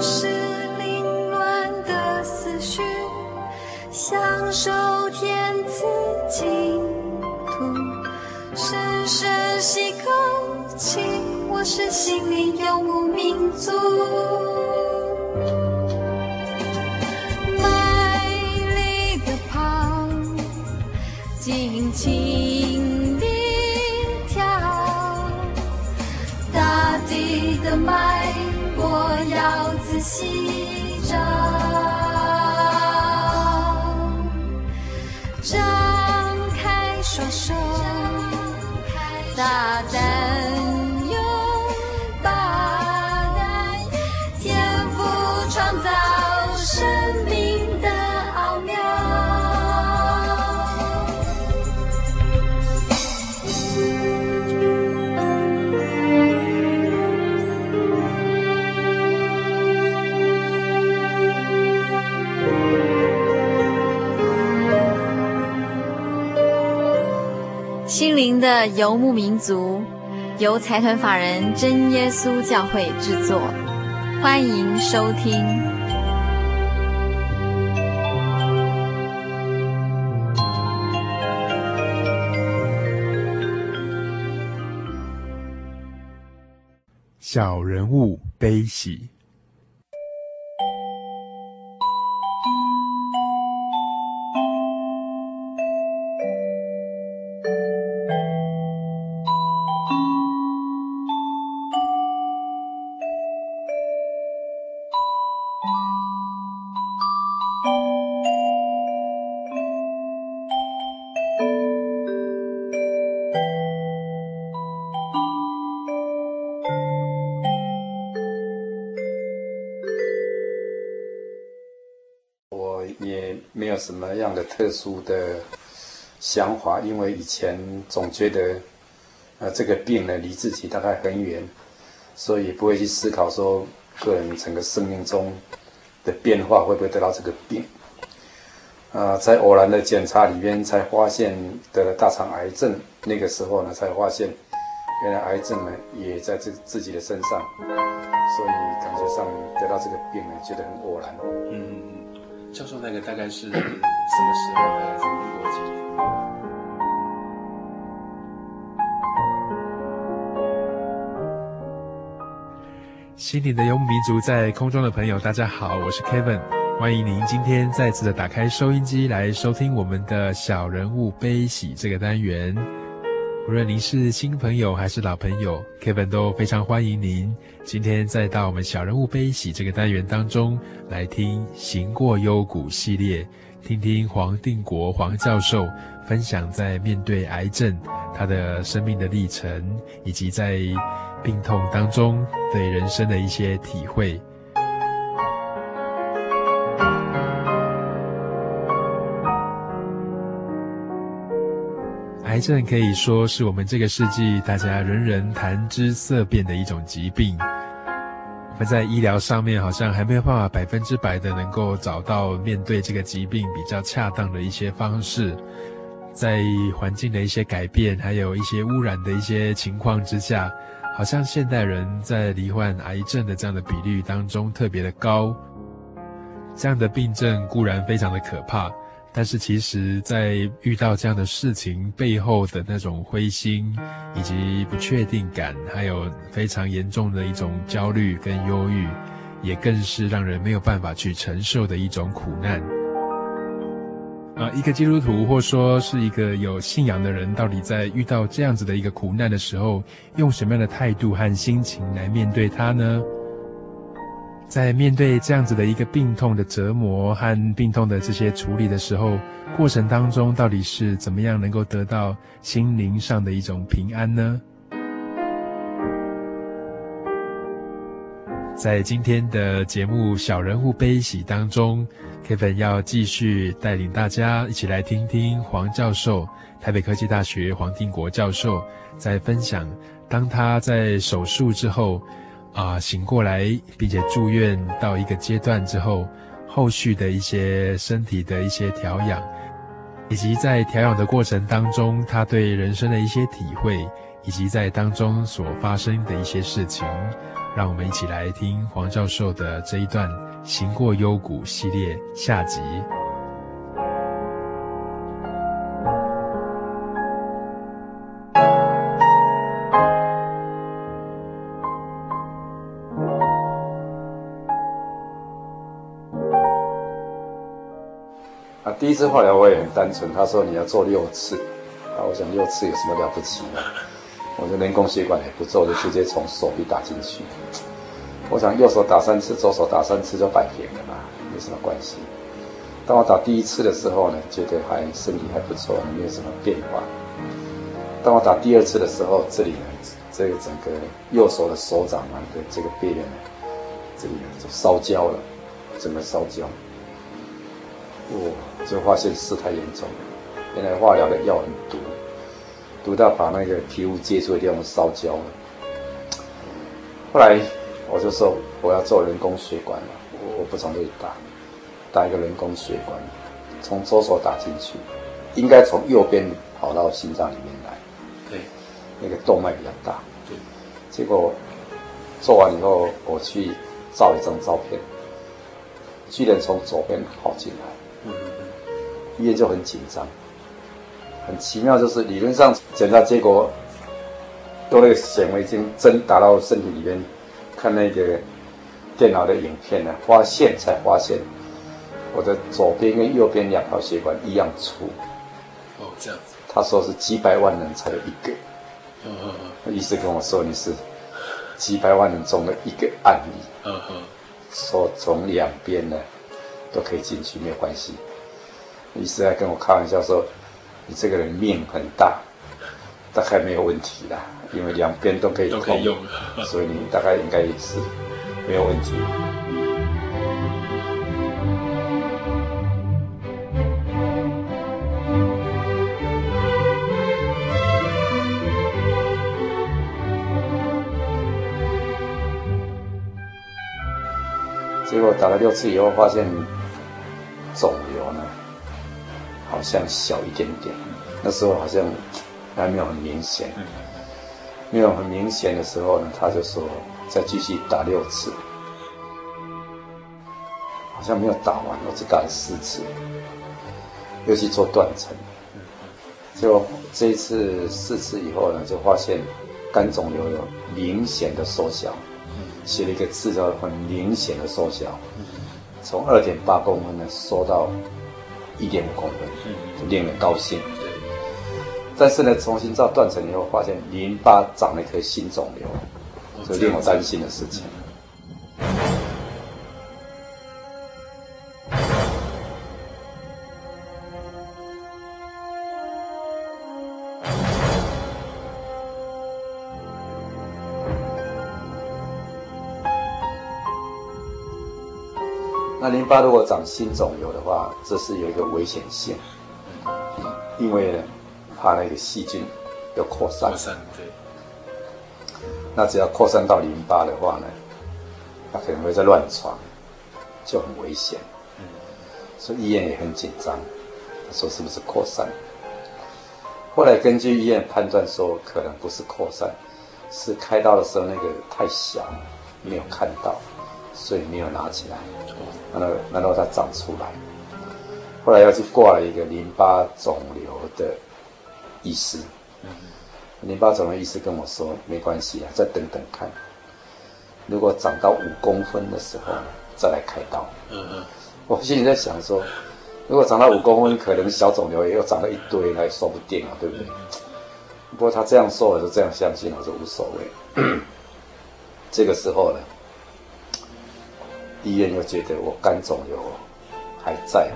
[0.00, 0.28] 是
[0.78, 2.80] 凌乱的思绪，
[3.90, 4.70] 享受
[5.10, 5.84] 天赐
[6.28, 6.80] 净
[7.46, 7.64] 土，
[8.54, 10.08] 深深吸口
[10.76, 11.00] 气，
[11.50, 13.72] 我是心灵游牧民族。
[68.48, 69.82] 的游牧民族，
[70.38, 73.38] 由财团法人真耶稣教会制作，
[74.22, 75.44] 欢迎收听。
[87.18, 89.10] 小人物悲喜。
[123.78, 125.36] 什么样的特殊的
[126.20, 126.80] 想法？
[126.80, 127.58] 因为以前
[127.88, 128.56] 总觉得，
[129.38, 131.42] 呃，这个病呢离自己大概很远，
[132.14, 133.64] 所以不会去思考说
[134.00, 135.32] 个人整个生命中
[136.04, 137.64] 的变化会不会得到这个病。
[138.92, 141.36] 啊、呃，在偶然的检查里面才发现
[141.72, 142.74] 得了大肠癌症，
[143.04, 144.28] 那个时候呢才发现，
[145.04, 149.26] 原来癌症呢也在这自己的身上，所以感觉上
[149.60, 151.14] 得到这个病呢觉得很偶然。
[151.52, 151.77] 嗯。
[152.58, 154.98] 教授，那个大概是 什么时候的？
[154.98, 155.58] 什么逻辑？
[163.14, 166.40] 心灵的游牧民族，在空中的朋友，大家好，我是 Kevin，
[166.80, 172.56] 欢迎您今天再次的打开收音机来收听我们的小人物悲喜这个单元。
[173.48, 177.34] 无论您是新朋友还是老朋友，Kevin 都非常欢迎您。
[177.64, 180.60] 今天再到我们小人物悲喜这个单元当中
[180.90, 183.26] 来听《行过幽谷》系列，
[183.62, 185.66] 听听黄定国黄教授
[186.06, 187.74] 分享在面对癌症
[188.14, 190.60] 他的生命的历程，以及在
[191.24, 192.22] 病痛当中
[192.52, 194.20] 对人生的一些体会。
[202.38, 207.36] 癌症可以说是我们这个世纪大家人人谈之色变的一种疾病。
[207.36, 215.36] 我们在医疗上面好像还没有办法百分之百的能够找到面对这个疾病比较恰当的一些方式。
[216.12, 216.40] 在
[216.76, 220.48] 环境的一些改变，还有一些污染的一些情况之下，
[220.96, 225.34] 好像现代人在罹患癌症的这样的比率当中特别的高。
[226.54, 228.70] 这样的病症固然非常的可怕。
[229.18, 233.76] 但是，其实，在遇到这样的事情背后的那种灰心，
[234.14, 238.86] 以及不确定感，还有非常严重的一种焦虑跟忧郁，
[239.42, 242.62] 也更是让人没有办法去承受的一种苦难。
[244.36, 249.82] 啊，一个基督徒，或说是一个有信仰的人，到底在遇到这样子的一个苦难的时候，
[250.14, 253.02] 用什么样的态度和心情来面对它呢？
[254.48, 259.18] 在面对这样子的一个病痛的折磨和病痛的这些处理的时候，
[259.58, 264.40] 过程当中到底是怎么样能够得到心灵上的一种平安呢？
[268.56, 271.86] 在今天的节目《小人物悲喜》当中
[272.26, 276.26] ，Kevin 要继续带领大家一起来听听黄教授，
[276.58, 278.64] 台北科技大学黄定国教授
[278.96, 279.68] 在分享，
[280.08, 282.02] 当他在手术之后。
[282.58, 286.08] 啊，醒过来，并且住院到一个阶段之后，
[286.48, 289.22] 后续的一些身体的一些调养，
[290.08, 293.88] 以及在调养的过程当中，他对人生的一些体会，
[294.24, 296.84] 以及在当中所发生的一些事情。
[297.56, 300.08] 让我们一起来听黄教授的这一段
[300.42, 302.60] 《行过幽谷》系列下集。
[318.88, 321.36] 第一次化疗我也很单纯，他说你要做六次，
[321.92, 323.60] 啊，我想六次有什么了不起呢？
[324.38, 327.20] 我的人工血管也不做，就直接从手臂打进去。
[328.30, 330.94] 我想右手打三次，左手打三次就摆平了嘛，
[331.30, 331.96] 没什么关系。
[332.86, 336.82] 当我打第一次的时候呢，觉得还身体还不错，没有什么变化。
[338.02, 339.66] 当我打第二次的时候，这里呢，
[340.10, 340.70] 这个整个
[341.10, 343.04] 右手的手掌啊的这个背呢，
[343.98, 345.18] 这里呢就烧焦了，
[345.78, 346.48] 整个烧焦。
[348.10, 349.94] 我就发现事态严重了，
[350.56, 351.76] 原来化疗的药很毒。
[352.84, 355.24] 毒到把那个皮肤接触的地方烧焦了。
[357.12, 357.38] 后来
[357.90, 361.12] 我就说我要做人工血管了，我我不从这里打，
[361.92, 362.98] 打一个人工血管，
[363.60, 364.78] 从左手打进去，
[365.34, 366.24] 应该从右边
[366.58, 367.76] 跑到心脏里面来。
[368.30, 368.40] 对，
[369.02, 369.98] 那个动脉比较大。
[370.26, 370.36] 对，
[370.90, 371.32] 结果
[372.22, 373.50] 做完以后，我去
[373.94, 374.80] 照一张照片，
[376.08, 377.77] 居然从左边跑进来。
[379.18, 380.06] 医院就很紧张。
[381.26, 383.50] 很奇妙，就是理论上检查结果，
[384.70, 387.04] 用那个显微镜针打到身体里面，
[387.54, 388.18] 看那个
[388.96, 391.18] 电脑的影片呢，发现才发现，
[392.16, 394.86] 我的左边跟右边两条血管一样粗。
[395.78, 396.34] 哦，这样子。
[396.48, 398.32] 他说是几百万人才有一个。
[399.04, 399.34] 嗯嗯
[399.66, 399.74] 嗯。
[399.76, 400.72] 医师跟我说你是
[401.58, 403.42] 几百万人中的一个案例。
[403.64, 404.02] 嗯嗯。
[404.50, 405.96] 说从两边呢
[406.72, 407.92] 都可以进去，没有关系。
[408.94, 410.24] 医师还跟我开玩笑说。
[410.90, 412.18] 你这个人命很大，
[413.12, 414.20] 大概没有问题啦，
[414.54, 415.94] 因为两边都可以通，都可以用，
[416.46, 417.76] 所以你大概应该也是
[418.48, 418.94] 没有问题。
[434.86, 436.24] 结果打了六次以后，发现
[437.54, 437.74] 肿。
[439.58, 440.72] 好像小一点点，
[441.20, 441.84] 那时候好像
[442.54, 443.50] 还没有很明显，
[444.70, 446.62] 没有很明显的时候呢，他就说
[447.08, 448.32] 再继续打六次，
[450.94, 452.82] 好像没有打完，我只打了四次，
[454.28, 455.12] 又去做断层，
[456.40, 459.18] 就这一次四次以后呢，就发现
[459.72, 460.38] 肝肿瘤有
[460.72, 461.92] 明显的缩小，
[462.64, 464.96] 写了一个字叫很明显的缩小，
[465.82, 467.68] 从二点八公分呢缩到。
[468.58, 469.18] 一点五公分，
[469.80, 470.58] 就令人高兴。
[470.80, 470.90] 对，
[471.96, 475.66] 但是呢，重新照断层以后，发现淋巴长了一颗新肿瘤，
[476.46, 477.64] 这令我担心的事情。
[477.86, 477.87] 那
[496.08, 499.14] 巴如果长新肿瘤的话，这是有一个危险性，
[500.58, 501.02] 因为呢，
[501.60, 502.42] 怕那个细菌
[502.96, 503.50] 要扩散。
[503.50, 504.06] 扩散，对。
[505.76, 507.46] 那只要扩散到淋巴的话呢，
[508.50, 509.52] 它可能会在乱传，
[510.46, 511.18] 就很危险。
[512.38, 513.58] 所以医院也很紧张，
[514.26, 515.28] 他说是不是扩散？
[516.74, 519.54] 后来根据医院判断说，可能不是扩散，
[520.10, 522.06] 是开刀的时候那个太小，
[522.62, 523.34] 没有看到。
[524.00, 524.96] 所以没有拿起来，
[525.72, 527.12] 然后然后它长出来，
[528.24, 530.94] 后来要去挂了一个淋巴肿瘤的
[531.82, 532.18] 医师，
[533.42, 536.30] 淋巴肿瘤医师跟我说没关系啊，再等等看，
[537.46, 539.32] 如果长到五公分的时候
[539.76, 540.44] 再来开刀。
[540.70, 541.04] 嗯嗯，
[541.46, 542.42] 我心里在想说，
[543.06, 546.86] 如果长到五公分，可能小肿瘤也又长了一堆，那也说不定啊，对不对？
[547.90, 550.62] 不过他这样说，我就这样相信，我说无所谓。
[551.90, 552.58] 这个时候呢。
[554.64, 556.18] 医院又觉得我肝肿瘤
[557.02, 557.50] 还在，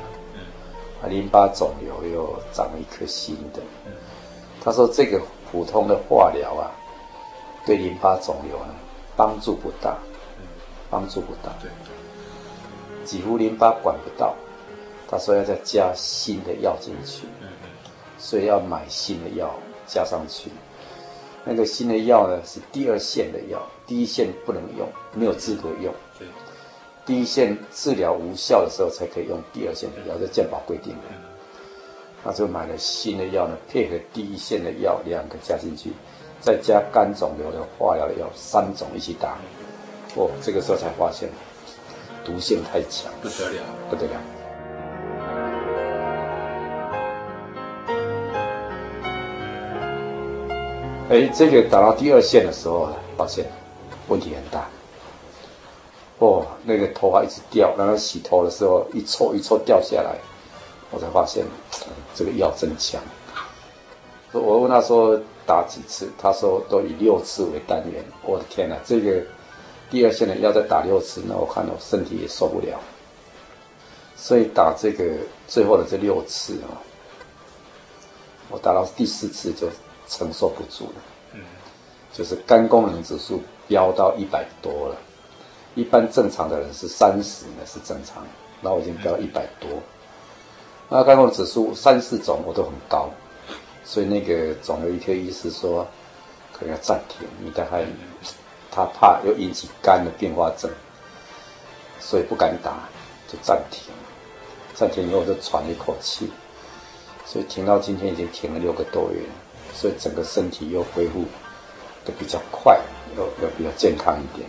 [1.02, 3.60] 啊，淋巴肿瘤又长了一颗新的。
[4.60, 6.70] 他说这个普通的化疗啊，
[7.66, 8.74] 对淋巴肿瘤呢
[9.16, 9.96] 帮助不大，
[10.88, 11.52] 帮助不大，
[13.04, 14.34] 几乎淋巴管不到。
[15.08, 17.26] 他说要再加新的药进去，
[18.16, 19.52] 所以要买新的药
[19.86, 20.50] 加上去。
[21.44, 25.92] 那个新的药呢是第二线的药，第一线不能用，没有资格用。
[27.04, 31.02] 第一线治疗无效的时候，才可以用第二线的药，这健保规定的。
[32.22, 35.90] 那就买了新的药呢，配合第一线的药两个加进去，
[36.40, 39.36] 再加肝肿瘤的化疗的药，三种一起打。
[40.14, 41.28] 哦，这个时候才发现
[42.24, 44.12] 毒性太强，不得了，不得了。
[51.10, 53.44] 哎，这个打到第二线的时候，发现
[54.06, 54.68] 问题很大。
[56.24, 60.14] 哦，那个头发一直掉，然后洗头的时候一撮一撮掉下来，
[60.92, 61.44] 我才发现
[62.14, 63.02] 这个药真强。
[64.30, 68.04] 我问他说打几次，他说都以六次为单元。
[68.22, 69.20] 我的天哪，这个
[69.90, 72.78] 第二线的药再打六次，那我看我身体也受不了。
[74.16, 75.04] 所以打这个
[75.48, 76.78] 最后的这六次啊，
[78.48, 79.66] 我打到第四次就
[80.06, 81.02] 承受不住了。
[81.32, 81.40] 嗯，
[82.12, 84.96] 就是肝功能指数飙到一百多了。
[85.74, 88.22] 一般正常的人是三十呢，是正常，
[88.60, 89.70] 那我已经飙一百多。
[90.88, 93.08] 那肝功指数三四种我都很高，
[93.84, 95.86] 所以那个肿瘤一科医师说
[96.52, 97.84] 可能要暂停，你大概
[98.70, 100.70] 他怕又引起肝的变化症，
[101.98, 102.88] 所以不敢打，
[103.26, 103.92] 就暂停。
[104.74, 106.30] 暂停以后就喘一口气，
[107.24, 109.20] 所以停到今天已经停了六个多月，
[109.74, 111.24] 所以整个身体又恢复
[112.04, 112.78] 的比较快，
[113.16, 114.48] 又又比较健康一点。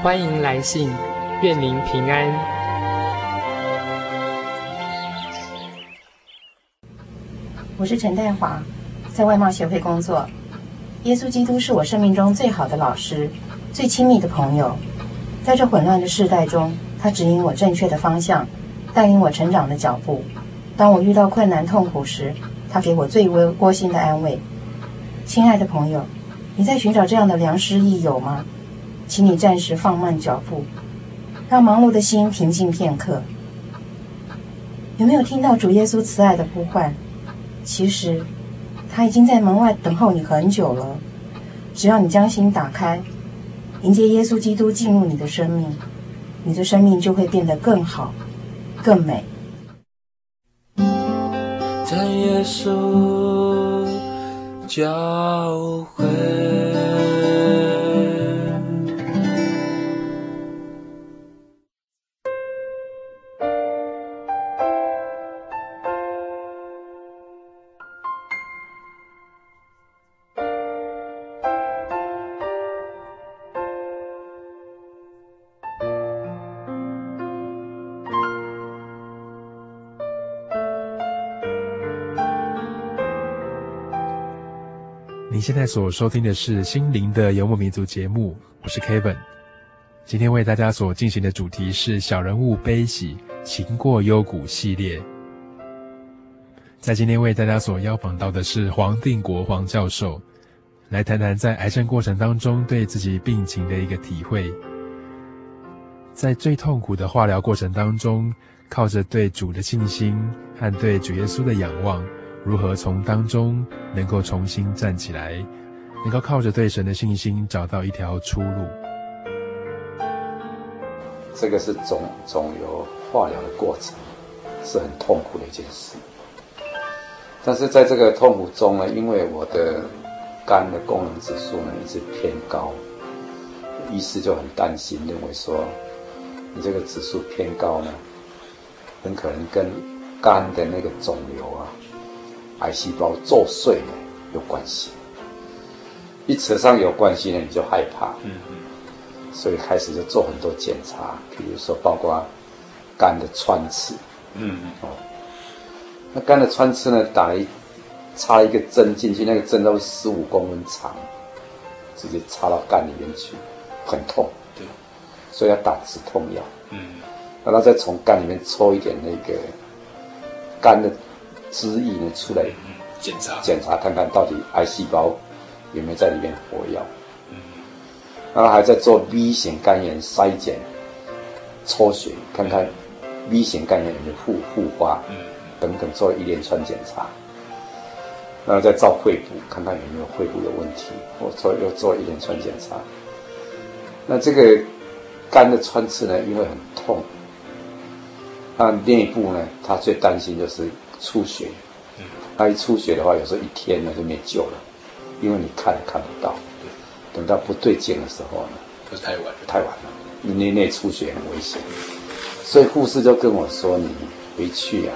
[0.00, 0.88] 欢迎来信，
[1.42, 2.32] 愿您平安。
[7.76, 8.62] 我是陈代华，
[9.12, 10.24] 在外贸协会工作。
[11.02, 13.28] 耶稣基督是我生命中最好的老师，
[13.72, 14.76] 最亲密的朋友。
[15.42, 18.46] 在这混乱的世代中，他指引我正确的方向，
[18.94, 20.22] 带领我成长的脚步。
[20.76, 22.32] 当我遇到困难痛苦时，
[22.70, 24.38] 他给我最窝窝心的安慰。
[25.26, 26.06] 亲爱的朋友，
[26.54, 28.44] 你在寻找这样的良师益友吗？
[29.08, 30.62] 请你暂时放慢脚步，
[31.48, 33.22] 让忙碌的心平静片刻。
[34.98, 36.94] 有没有听到主耶稣慈爱的呼唤？
[37.64, 38.22] 其实，
[38.92, 40.96] 他已经在门外等候你很久了。
[41.74, 43.00] 只要你将心打开，
[43.82, 45.66] 迎接耶稣基督进入你的生命，
[46.44, 48.12] 你的生命就会变得更好、
[48.82, 49.24] 更美。
[51.84, 53.86] 在耶稣
[54.66, 56.57] 教会。
[85.48, 89.16] 现在所收听的是《心灵的游牧民族》节目，我是 Kevin。
[90.04, 95.00] 今天为大家所进行的主题是“小人物悲喜，情过幽谷”系列。
[96.78, 100.20] 在今天为大家所邀访到的是黄定国黄教授，
[100.90, 104.52] 来谈谈在癌症过程当中对自己病情的一个体会。
[106.12, 108.30] 在最痛苦的化疗过程当中，
[108.68, 110.14] 靠着对主的信心
[110.60, 112.04] 和对主耶稣的仰望。
[112.44, 113.64] 如何从当中
[113.94, 115.34] 能够重新站起来，
[116.04, 118.66] 能够靠着对神的信心找到一条出路？
[121.34, 123.94] 这个是肿肿瘤化疗的过程，
[124.64, 125.96] 是很痛苦的一件事。
[127.44, 129.80] 但是在这个痛苦中呢，因为我的
[130.46, 132.72] 肝的功能指数呢一直偏高，
[133.92, 135.64] 医师就很担心，认为说
[136.54, 137.92] 你这个指数偏高呢，
[139.04, 139.70] 很可能跟
[140.20, 141.66] 肝的那个肿瘤啊。
[142.60, 143.92] 癌细胞作祟呢
[144.34, 144.90] 有关系，
[146.26, 152.24] 一扯上有关系呢，你就害怕，嗯嗯，所以开始就做很多检查，比如说包括
[152.98, 153.94] 肝的穿刺。
[154.34, 154.88] 嗯哦，
[156.12, 157.46] 那肝的穿刺呢，打一
[158.16, 160.94] 插一个针进去，那个针都十五公分长，
[161.96, 163.34] 直接插到肝里面去，
[163.86, 164.28] 很痛。
[164.54, 164.66] 对，
[165.32, 166.42] 所以要打止痛药。
[166.70, 166.96] 嗯，
[167.44, 169.38] 然后再从肝里面抽一点那个
[170.60, 170.90] 肝的
[171.50, 172.44] 汁液呢出来，
[173.00, 175.14] 检查检查看看到底癌细胞
[175.72, 176.78] 有没有在里面活跃。
[177.30, 177.36] 嗯，
[178.34, 180.58] 然后还在做 B 型肝炎筛检，
[181.66, 182.66] 抽血看看
[183.30, 185.16] B 型肝炎有没有复复发，嗯，
[185.60, 187.06] 等等做了一连串检查。
[188.46, 190.86] 然后再照肺部看看有没有肺部有问题，
[191.20, 192.76] 我做又做一连串检查。
[194.06, 194.58] 那这个
[195.30, 197.02] 肝的穿刺呢，因为很痛，
[198.56, 200.66] 那另一部呢，他最担心就是
[201.00, 201.48] 出血。
[202.36, 204.58] 他一出血的话，有时候一天呢就没救了，
[205.20, 206.34] 因为你看也看不到。
[207.12, 209.90] 等到不对劲的时候呢，不是太晚了，太晚了，
[210.22, 211.60] 你内内出血很危险。
[212.44, 213.88] 所以护士就跟我说：“你
[214.36, 214.94] 回去啊，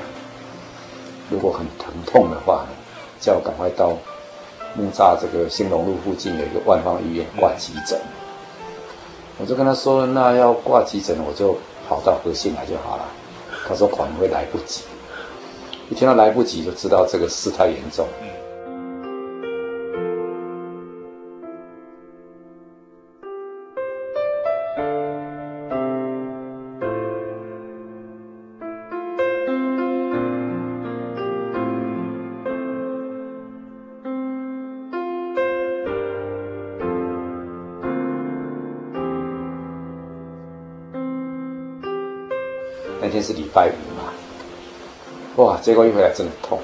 [1.30, 2.76] 如果很疼痛的话呢。”
[3.21, 3.97] 叫我赶快到
[4.75, 7.97] 木栅这个兴隆路附近有一个万方医院挂急诊。
[9.38, 11.56] 我就跟他说：“那要挂急诊，我就
[11.88, 13.09] 跑到和信来就好了。”
[13.68, 14.82] 他说：“可能会来不及。”
[15.93, 18.09] 一听到来不及，就知道这个事态严重。
[42.99, 43.82] 那天是礼拜五！
[45.62, 46.59] 结果一回来真的痛，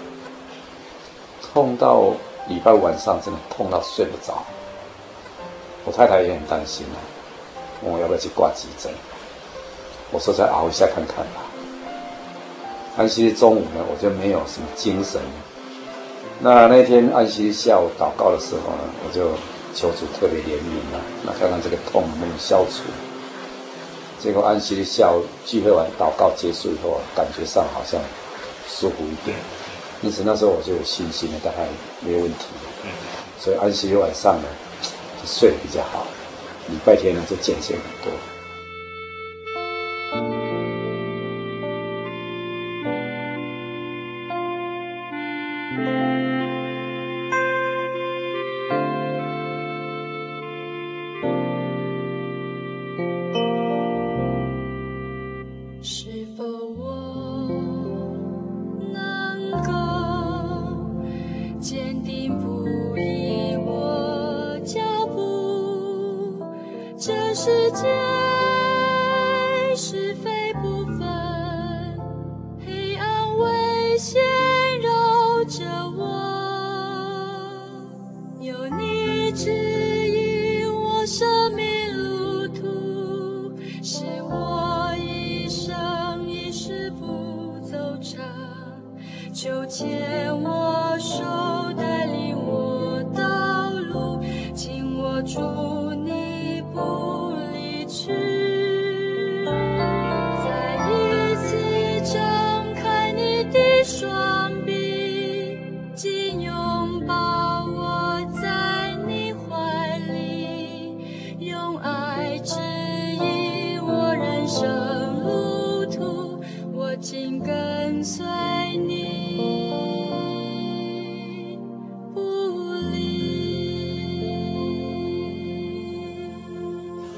[1.41, 2.13] 痛到
[2.49, 4.43] 礼拜五晚上真的痛到睡不着。
[5.85, 6.99] 我太太也很担心啊，
[7.83, 8.93] 问我要不要去挂急诊。
[10.11, 11.47] 我说再熬一下看看吧。
[12.97, 15.21] 安息日中午呢，我就没有什么精神。
[16.41, 19.31] 那那天安息日下午祷告的时候呢，我就
[19.75, 22.83] 求主特别怜悯了，那看看这个痛能不能消除。
[24.19, 28.01] 结果安息日下午聚会完祷告结束以后，感觉上好像
[28.69, 29.37] 舒服一点，
[30.03, 31.67] 因此那时候我就有信心了，大概
[32.01, 32.45] 没有问题。
[33.41, 34.49] 所以安息日晚上呢，
[35.21, 36.07] 就睡得比较好，
[36.69, 38.38] 礼拜天呢就减轻很多。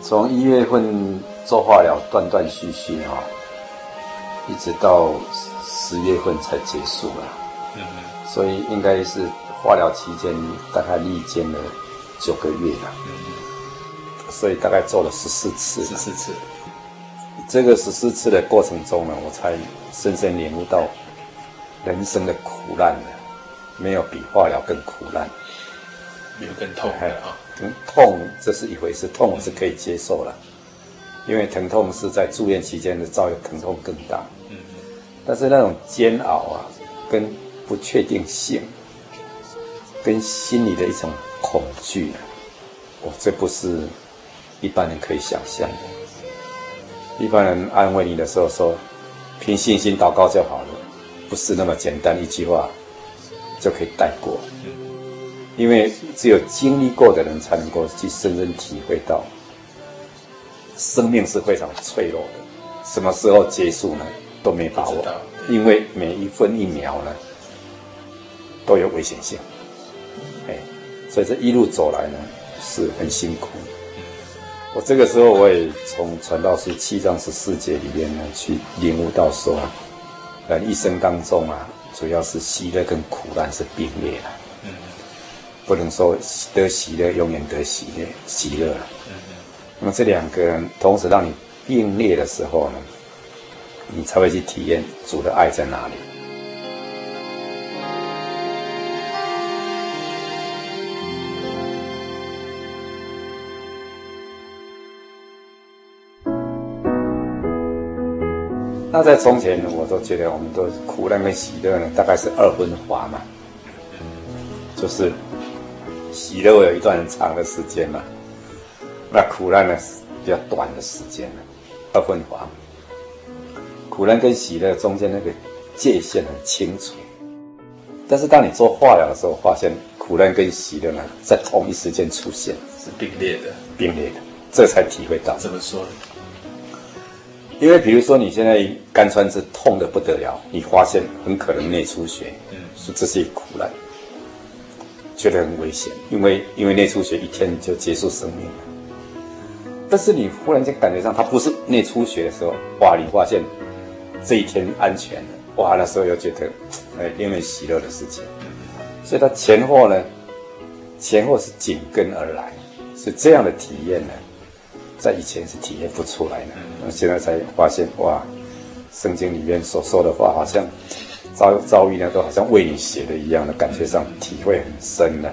[0.03, 3.23] 从一月份做化疗断断续续哈，
[4.49, 5.13] 一直到
[5.65, 7.29] 十月份才结束了。
[7.77, 9.21] 嗯嗯，所以应该是
[9.63, 10.35] 化疗期间
[10.75, 11.59] 大概历经了
[12.19, 12.93] 九个月了。
[13.07, 13.13] 嗯，
[14.31, 15.85] 所以大概做了十四次。
[15.85, 16.33] 十四次。
[17.51, 19.59] 这个十四次的过程中呢，我才
[19.93, 20.87] 深深领悟到
[21.85, 23.03] 人生的苦难了，
[23.77, 25.29] 没有比化疗更苦难，
[26.39, 27.37] 没有更痛的啊。
[27.89, 30.33] 痛这是一回事，痛我是可以接受了，
[31.27, 34.25] 因为疼痛是在住院期间的照，疼痛更大。
[34.49, 34.57] 嗯，
[35.27, 36.71] 但是那种煎熬啊，
[37.11, 37.29] 跟
[37.67, 38.63] 不确定性，
[40.05, 41.11] 跟心里的一种
[41.43, 42.13] 恐惧，
[43.03, 43.81] 我，这不是
[44.61, 46.00] 一般人可以想象的。
[47.21, 48.75] 一般人安慰你的时候说，
[49.41, 50.69] 凭信心祷告就好了，
[51.29, 52.69] 不是那么简单一句话
[53.61, 54.41] 就可以带过。
[55.57, 59.23] 因为只有经历过的人才能够去深深体会到，
[60.79, 62.85] 生命是非常脆弱的。
[62.85, 64.07] 什么时候结束呢？
[64.43, 65.05] 都没把握，
[65.51, 67.15] 因为每一分一秒呢
[68.65, 69.39] 都有危险性。
[70.49, 70.57] 哎，
[71.11, 72.17] 所以这一路走来呢
[72.63, 73.49] 是很辛苦。
[74.73, 79.59] 我这个时候我也从传道书七章十四节里面呢去领悟到说，
[80.49, 84.71] 人一生当中啊，主要是喜乐跟苦难是并列的。
[85.67, 86.17] 不能说
[86.55, 88.75] 得喜乐，永远得喜乐，喜乐。
[89.81, 91.33] 那么这两个同时让你
[91.67, 92.79] 并列的时候呢，
[93.89, 95.95] 你才会去体验主的爱在哪里。
[108.93, 113.23] 那在从前，我都觉得我们都苦难跟喜乐呢，大概是二分法嘛，
[114.77, 115.13] 就是。
[116.13, 118.03] 喜乐有一段很长的时间嘛，
[119.13, 121.37] 那苦难呢是比较短的时间了，
[121.93, 122.49] 二分法。
[123.89, 125.31] 苦难跟喜乐中间那个
[125.77, 126.95] 界限很清楚，
[128.09, 134.17] 但是当你做化疗的时候，发现苦难跟喜乐呢在同一时间出现，是并列的，并列的，
[134.51, 135.39] 这才体会到。
[135.39, 135.89] 怎么说呢？
[137.61, 143.71] 因为比如说你现在肝穿刺痛得不得了，你发现很可能内出血，嗯，说这是一个苦难。
[145.15, 148.53] 觉得很危险，因为因为内出血一天就结束生命了。
[149.91, 152.97] 但是你忽然间感觉上它不是内出血的时候，哇！
[152.97, 153.43] 你发现
[154.25, 155.77] 这一天安全了，哇！
[155.77, 156.49] 那时候又觉得
[156.99, 158.25] 哎，令人喜乐的事情。
[159.05, 160.03] 所以它前后呢，
[160.99, 162.55] 前后是紧跟而来，
[162.97, 164.15] 所以这样的体验呢，
[165.01, 166.53] 在以前是体验不出来的，
[166.85, 168.23] 那现在才发现哇，
[168.93, 170.65] 圣经里面所说的话好像。
[171.33, 175.33] 遭遭遇呢，都好像为你写的一样的感觉上，体会很深的。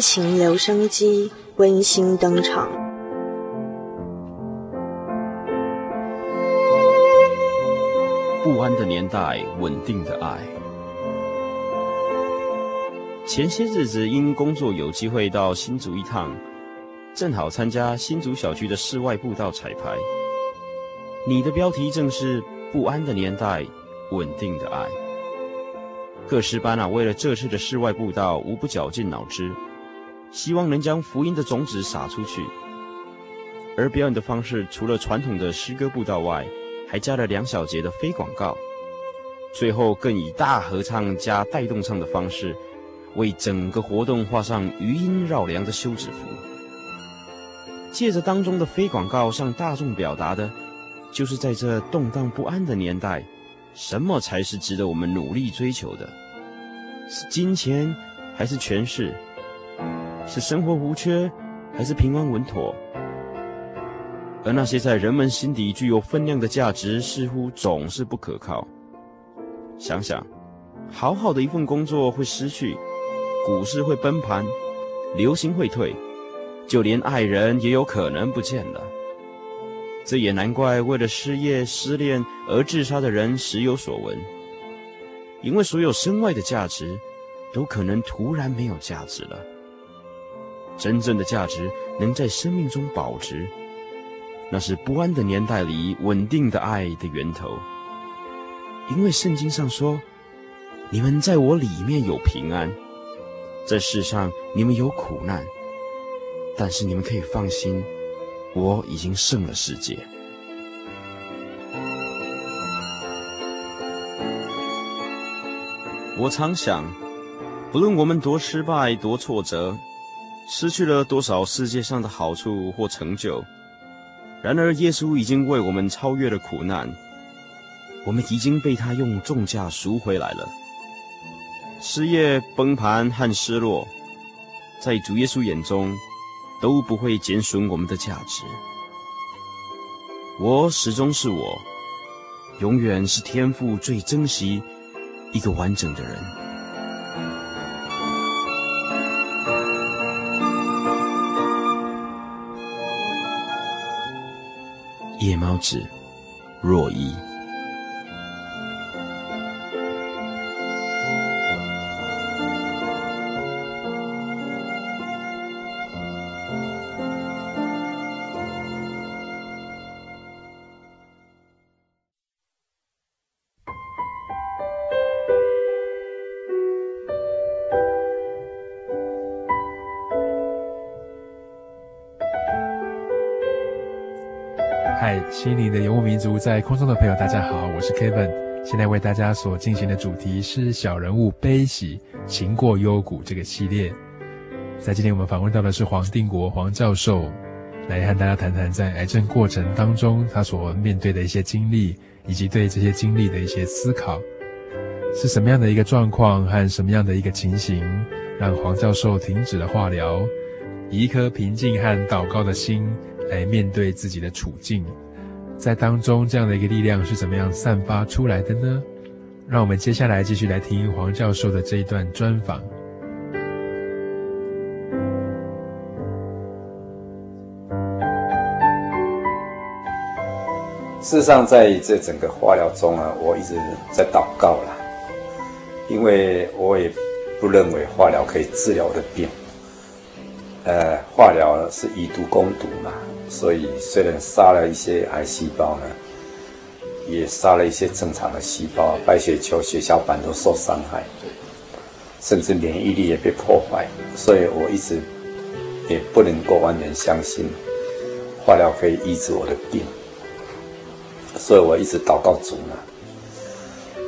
[0.00, 2.68] 情留声机温馨登场。
[8.42, 10.38] 不安的年代，稳定的爱。
[13.26, 16.34] 前些日子因工作有机会到新竹一趟，
[17.14, 19.94] 正好参加新竹小区的室外步道彩排。
[21.28, 23.64] 你的标题正是“不安的年代，
[24.10, 24.88] 稳定的爱”。
[26.26, 29.52] 各师班啊，为了这次的室外步道，无不绞尽脑汁。
[30.32, 32.42] 希望能将福音的种子撒出去，
[33.76, 36.46] 而表演的方式除了传统的诗歌布道外，
[36.88, 38.56] 还加了两小节的非广告，
[39.52, 42.54] 最后更以大合唱加带动唱的方式，
[43.16, 46.18] 为整个活动画上余音绕梁的休止符。
[47.92, 50.48] 借着当中的非广告向大众表达的，
[51.10, 53.24] 就是在这动荡不安的年代，
[53.74, 56.08] 什么才是值得我们努力追求的？
[57.08, 57.92] 是金钱，
[58.36, 59.12] 还是权势？
[60.30, 61.28] 是生活无缺，
[61.76, 62.72] 还是平安稳妥？
[64.44, 68.64] 而那些在人们心底具有分量的价值，似乎总是不可靠。
[69.76, 70.24] 想想，
[70.88, 72.76] 好好的一份工作会失去，
[73.44, 74.46] 股市会崩盘，
[75.16, 75.92] 流行会退，
[76.68, 78.80] 就连爱人也有可能不见了。
[80.04, 84.16] 这也难怪为了失业、失恋而自杀的人时有所闻，
[85.42, 86.96] 因为所有身外的价值，
[87.52, 89.36] 都可能突然没有价值了。
[90.80, 93.46] 真正的价值能在生命中保值。
[94.50, 97.56] 那是不安的年代里稳定的爱的源头，
[98.90, 100.00] 因为圣经上说
[100.90, 102.68] ：“你们在我里面有平安，
[103.64, 105.44] 在世上你们有苦难，
[106.56, 107.84] 但是你们可以放心，
[108.54, 109.96] 我已经胜了世界。”
[116.18, 116.84] 我常想，
[117.70, 119.78] 不论我们多失败、多挫折，
[120.52, 123.42] 失去了多少世界上的好处或成就。
[124.42, 126.92] 然而，耶稣已经为我们超越了苦难，
[128.04, 130.48] 我们已经被他用重价赎回来了。
[131.80, 133.86] 失业、崩盘和失落，
[134.82, 135.94] 在主耶稣眼中
[136.60, 138.42] 都不会减损我们的价值。
[140.40, 141.56] 我始终是我，
[142.58, 144.60] 永远是天父最珍惜
[145.32, 146.39] 一个完整的人。
[155.20, 155.86] 夜猫子，
[156.62, 157.14] 若一。
[186.20, 188.30] 族，在空中的朋友，大家好，我是 Kevin。
[188.62, 193.90] 现在为大家所进行的主题是小人物悲喜，情过幽谷这个系列。
[194.78, 197.24] 在今天我们访问到的是黄定国黄教授，
[197.88, 204.20] 来和大家谈谈在癌症过程当中他所面对的一些经历，以及对这些经历的一些思考，
[205.14, 207.82] 是什么样的一个状况和什么样的一个情形，
[208.38, 210.20] 让黄教授停止了化疗，
[210.90, 212.86] 以一颗平静和祷告的心。
[213.30, 214.84] 来面对自己的处境，
[215.60, 218.82] 在当中这样的一个力量是怎么样散发出来的呢？
[219.46, 222.62] 让我们接下来继续来听黄教授的这一段专访。
[231.02, 233.54] 事实上，在这整个化疗中啊，我一直
[233.92, 234.74] 在祷告啦，
[235.90, 236.90] 因为我也
[237.38, 239.28] 不认为化疗可以治疗我的病。
[240.64, 242.90] 呃，化疗是以毒攻毒嘛。
[243.30, 245.86] 所以，虽然杀了一些癌细胞呢，
[247.08, 251.04] 也杀了一些正常的细胞，白血球、血小板都受伤害，
[252.20, 253.86] 甚至免疫力也被破坏。
[254.16, 255.00] 所以我一直
[255.88, 257.48] 也不能够完全相信
[258.44, 259.82] 化疗可以医治我的病。
[261.38, 262.76] 所以我一直祷告主呢，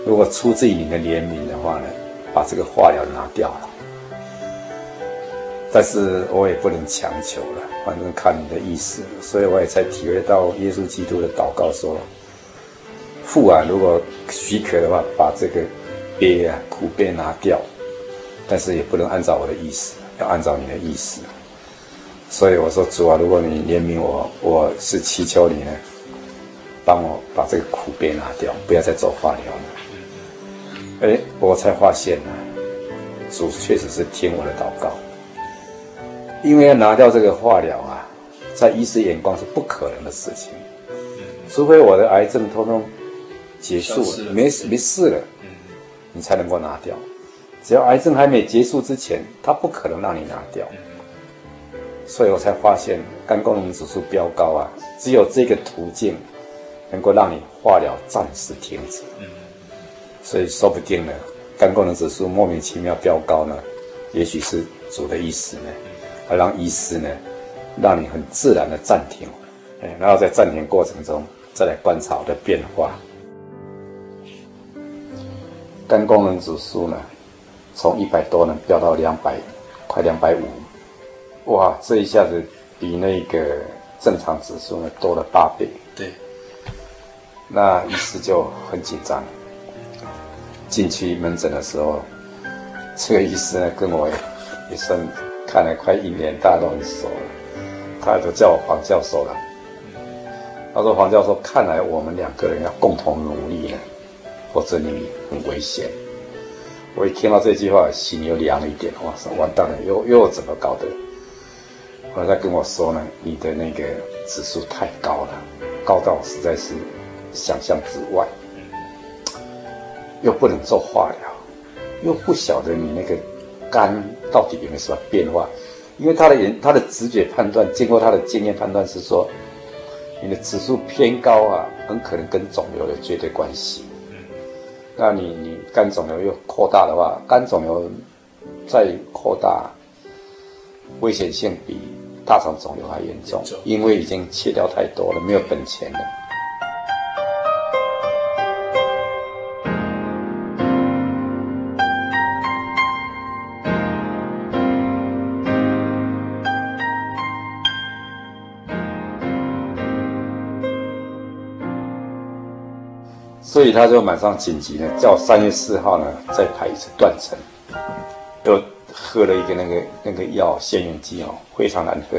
[0.04, 1.86] 如果出自于你的怜悯的话呢，
[2.34, 3.68] 把这个化疗拿掉了。
[5.72, 9.02] 但是我也不能强求了，反正看你的意思。
[9.20, 11.96] 所以我也才体会到耶稣基督的祷告说
[13.24, 15.60] ：“父啊，如果许可的话，把这个
[16.18, 17.60] 鳖啊苦鳖拿掉。
[18.48, 21.20] 但是也不能按照我的意思，要按照你的意思。”
[22.28, 25.70] 所以我说主啊，如果你怜悯我，我是祈求你呢，
[26.84, 29.62] 帮我把这个苦鳖拿掉，不要再做化疗了。
[31.02, 32.32] 哎，我才发现呢，
[33.30, 34.96] 主确实是听我的祷告。
[36.42, 38.08] 因为要拿掉这个化疗啊，
[38.54, 40.50] 在医师眼光是不可能的事情，
[41.48, 42.82] 除非我的癌症通通
[43.60, 45.20] 结束了，没没事了，
[46.12, 46.96] 你才能够拿掉。
[47.62, 50.66] 只要癌症还没结束之前，他不可能让你拿掉。
[52.06, 56.16] 所以我才发现肝功能指数飙高啊，只有这个途径
[56.90, 59.02] 能够让你化疗暂时停止。
[60.24, 61.12] 所以说不定呢，
[61.56, 63.56] 肝功能指数莫名其妙飙高呢，
[64.12, 65.70] 也许是主的意思呢。
[66.28, 67.08] 而让医师呢，
[67.80, 69.28] 让你很自然的暂停，
[69.82, 72.92] 哎，然后在暂停过程中再来观察的变化。
[75.88, 76.96] 肝功能指数呢，
[77.74, 79.36] 从一百多呢飙到两百，
[79.86, 82.42] 快两百五，哇，这一下子
[82.78, 83.58] 比那个
[84.00, 85.68] 正常指数呢多了八倍。
[85.94, 86.10] 对。
[87.48, 89.22] 那医师就很紧张。
[90.70, 92.00] 进去门诊的时候，
[92.96, 94.14] 这个医师呢跟我也，
[94.70, 94.98] 也算
[95.52, 97.20] 看了快一年，大家都很熟了。
[98.00, 99.36] 他都叫我黄教授了。
[100.72, 103.78] 他说：“黄教授，看来我们两个人要共同努力了，
[104.54, 105.84] 否则你很危险。”
[106.96, 108.90] 我一听到这句话，心又凉了一点。
[109.04, 110.86] 哇塞，完蛋了，又又怎么搞的？
[112.14, 113.84] 后来他跟我说呢：“你的那个
[114.26, 115.42] 指数太高了，
[115.84, 116.72] 高到实在是
[117.30, 118.26] 想象之外，
[120.22, 121.30] 又不能做化疗，
[122.02, 123.14] 又不晓得你那个
[123.70, 125.48] 肝到底有没有什么变化。”
[125.98, 129.28] 因为他的人，他的直觉判断，经过他的经验判断是说，
[130.22, 133.84] 你的指数偏高啊，很可能跟肿瘤有绝对关系。
[134.96, 137.88] 那你你肝肿瘤又扩大的话，肝肿瘤
[138.66, 139.70] 再扩大，
[141.00, 141.76] 危险性比
[142.24, 145.98] 大肠肿瘤还严重，因为已经切掉太多了，没有本钱了。
[163.62, 166.04] 所以他就马上紧急呢，叫三月四号呢
[166.36, 167.38] 再排一次断层，
[168.44, 168.60] 又
[168.92, 172.18] 喝了一个那个那个药腺泳剂哦，非常难喝，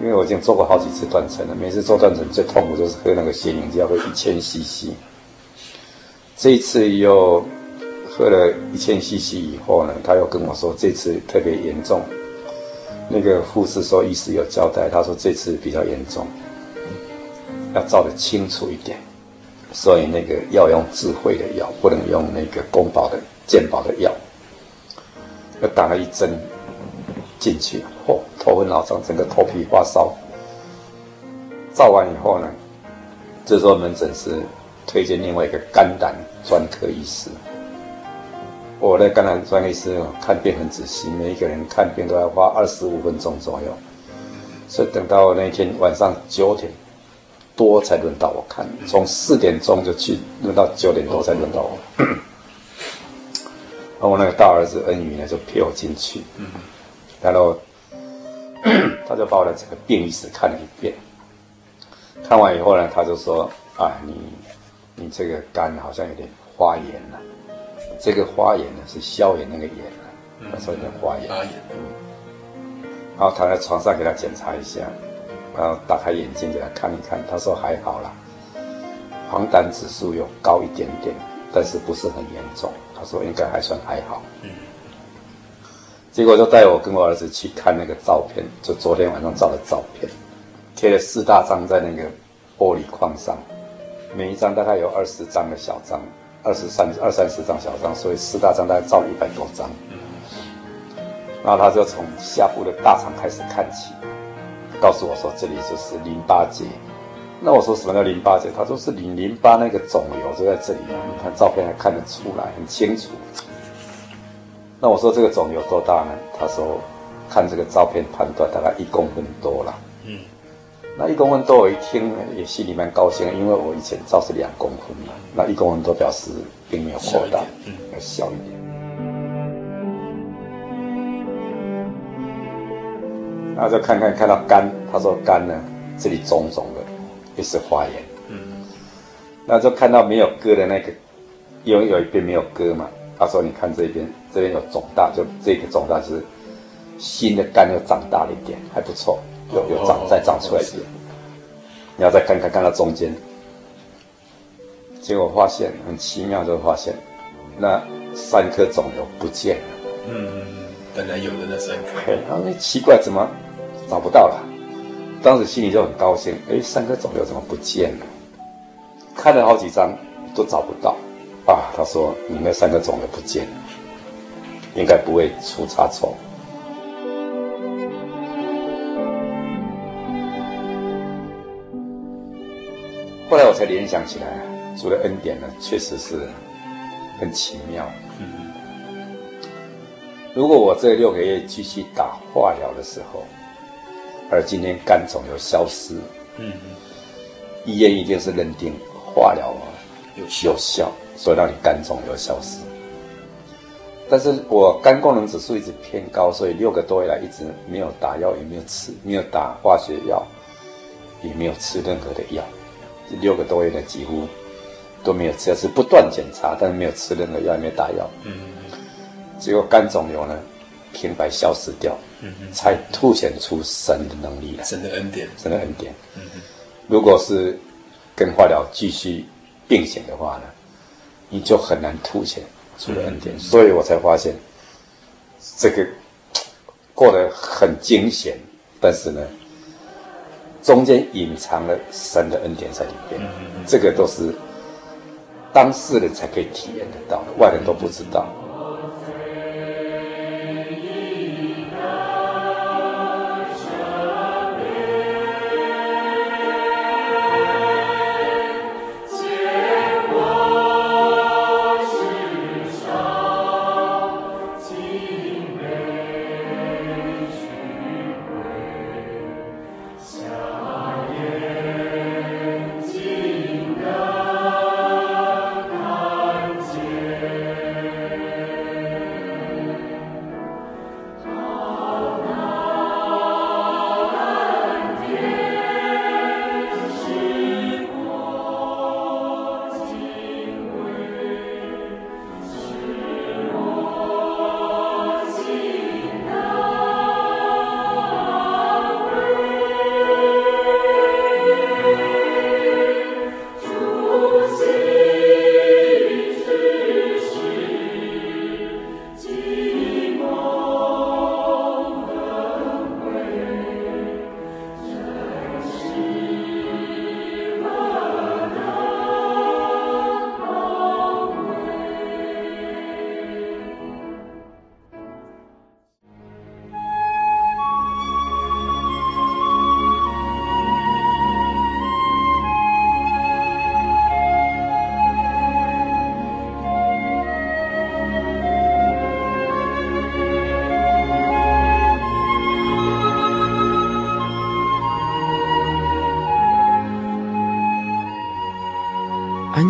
[0.00, 4.88] 因为我已经做过好几次断层了，每次做断层最痛苦就是喝那个腺泳剂，要喝一千 CC。
[6.34, 7.44] 这一次又
[8.08, 12.00] 喝了一千 CC 以后呢，他又跟我说这次特别严重，
[13.10, 16.26] 那个护士说医师有交代，他说这次比较严重，
[17.74, 18.98] 要照得清楚一点。
[19.74, 24.10] 所以那个要用智慧的药，不能用那个公保的健保的药。
[25.60, 26.30] 又打了一针
[27.40, 30.14] 进去，嚯，头昏脑胀，整个头皮发烧。
[31.74, 32.48] 照完以后呢，
[33.44, 34.42] 这时候门诊是
[34.86, 37.28] 推荐另外一个肝胆专科医师。
[38.78, 43.72] 我的肝胆专科医师看病很仔细，每一个人看病都要花二十五分钟左右。
[44.68, 46.70] 所以等到那天晚上九点。
[47.56, 51.78] 多才轮到我看，从四点钟就去轮到九点多才轮到我。
[53.96, 56.22] 然后我那个大儿子恩宇呢，就陪我进去，
[57.22, 57.56] 然后
[59.08, 60.94] 他就把我的整个病历史看了一遍。
[62.28, 64.14] 看完以后呢，他就说：“啊，你
[64.96, 67.20] 你这个肝好像有点发炎了。
[68.00, 71.28] 这个发炎呢是消炎那个炎了，他说有点发炎。”
[73.16, 74.80] 然后躺在床上给他检查一下。
[75.56, 78.12] 然后打开眼睛给他看一看，他说还好啦，
[79.30, 81.14] 黄疸指数有高一点点，
[81.52, 82.72] 但是不是很严重。
[82.96, 84.22] 他说应该还算还好。
[84.42, 84.50] 嗯。
[86.10, 90.10] 结果就带我跟我儿子去看那个照片，就昨天晚上照的照片，
[90.76, 92.08] 贴了四大张在那个
[92.56, 93.36] 玻璃框上，
[94.16, 96.00] 每一张大概有二十张的小张，
[96.42, 99.68] 二十三二三十张小张，所以四大张大概照了一百多张。
[99.90, 99.98] 嗯。
[101.42, 103.92] 然后他就从下部的大肠开始看起。
[104.80, 106.64] 告诉我说，这里就是淋巴结。
[107.40, 108.48] 那我说什么叫淋巴结？
[108.56, 113.10] 他说是你淋巴那个肿瘤就在这里啊，你看照片还看得出来，很清楚。
[114.80, 116.12] 那我说这个肿瘤多大呢？
[116.38, 116.78] 他说
[117.28, 119.74] 看这个照片判断大概一公分多了。
[120.06, 120.20] 嗯，
[120.96, 126.30] 那一公分多我一听也心里蛮高兴，因为我以前照是两公分嘛，那一公分多表示
[126.70, 128.63] 并没有扩大，嗯，要小一点。
[133.56, 135.54] 然后就看看看到肝，他说肝呢，
[135.98, 136.80] 这里肿肿的，
[137.36, 138.02] 也是发炎。
[138.28, 138.64] 嗯，
[139.46, 140.92] 那就看到没有割的那个，
[141.64, 142.88] 因为有一边没有割嘛。
[143.16, 146.20] 他说你看这边，这边有肿大，就这个肿大是
[146.98, 149.20] 新的肝又长大了一点，还不错，
[149.52, 150.82] 有有长再长出来一点。
[151.96, 153.14] 你要再看看看到中间，
[155.00, 156.92] 结果发现很奇妙，就发现
[157.56, 157.80] 那
[158.16, 159.62] 三颗肿瘤不见了。
[160.08, 160.28] 嗯，
[160.94, 162.12] 本来有的那三颗。
[162.28, 163.28] 然后奇怪怎么？
[163.86, 164.42] 找不到了，
[165.22, 166.34] 当时心里就很高兴。
[166.50, 168.06] 哎，三颗肿瘤怎么不见了？
[169.14, 169.92] 看了好几张
[170.34, 170.96] 都找不到。
[171.46, 173.52] 啊，他说你那三个肿瘤不见了，
[174.74, 176.16] 应该不会出差错。
[183.28, 184.26] 后来我才联想起来，
[184.80, 186.26] 主的恩典呢，确实是
[187.20, 187.86] 很奇妙。
[188.18, 188.43] 嗯，
[190.34, 193.22] 如果我这六个月继续打化疗的时候，
[194.28, 195.94] 而今天肝肿瘤消失，
[196.38, 196.52] 嗯，
[197.64, 198.72] 医院一定是认定
[199.14, 199.62] 化疗啊
[200.16, 202.58] 有效，有效，所以让你肝肿瘤消失。
[204.10, 210.20] 但是我肝功能指数一直偏高，所以六个多月来一直没有打药，也没有吃，没有打化学药，
[211.22, 212.42] 也没有吃任何的药。
[213.08, 214.26] 这六个多月来几乎
[215.04, 218.10] 都没有吃，是不断检查，但是没有吃任何药，也没有打药。
[218.24, 218.32] 嗯，
[219.44, 220.38] 结果肝肿瘤呢，
[220.94, 224.64] 平白消失掉，嗯，才凸显出神的能力来。
[224.64, 225.92] 神的恩典，神的恩典。
[226.16, 226.22] 嗯，
[226.88, 227.58] 如果是
[228.16, 229.26] 跟化疗继续
[229.68, 230.44] 并行的话呢，
[231.28, 232.42] 你就很难凸显。
[232.76, 234.34] 出了恩典，所以我才发现，
[235.58, 235.86] 这个
[236.92, 238.36] 过得很惊险，
[238.80, 239.20] 但是呢，
[240.60, 243.20] 中间隐藏了神的恩典在里边，
[243.64, 244.34] 这个都是
[245.52, 248.26] 当事人才可以体验得到的，外人都不知道。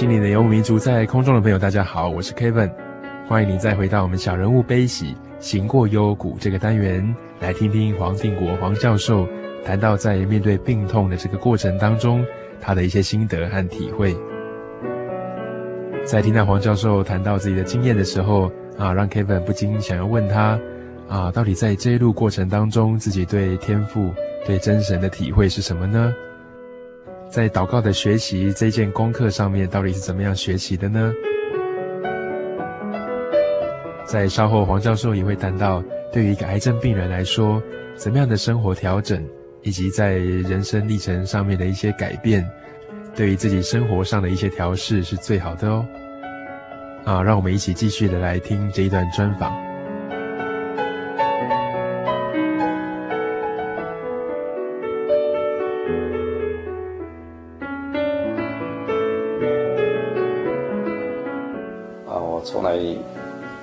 [0.00, 2.72] 心灵的游牧民族，在空中的朋友，大家好，我是 Kevin，
[3.28, 9.28] 欢迎您再回到我们小人物悲喜行过幽谷这个单元，来听听黄定国黄教授
[9.62, 12.24] 谈到在面对病痛的这个过程当中，
[12.62, 14.16] 他的一些心得和体会。
[16.06, 20.58] 在听到黄教授谈到自己的经验的时候，啊，让 Kevin 不禁想要问他，
[21.10, 24.14] 啊，到底在这一路过程当中，自己对天父、
[24.46, 26.10] 对真神的体会是什么呢？
[27.30, 31.12] 在祷告的学习这件功课上面，到底是怎么样学习的呢？
[34.04, 35.80] 在稍后，黄教授也会谈到，
[36.12, 37.62] 对于一个癌症病人来说，
[37.94, 39.24] 怎么样的生活调整，
[39.62, 42.44] 以及在人生历程上面的一些改变，
[43.14, 45.86] 对于自己生活上的一些调试是最好的哦。
[47.04, 49.69] 啊，让我们一起继续的来听这一段专访。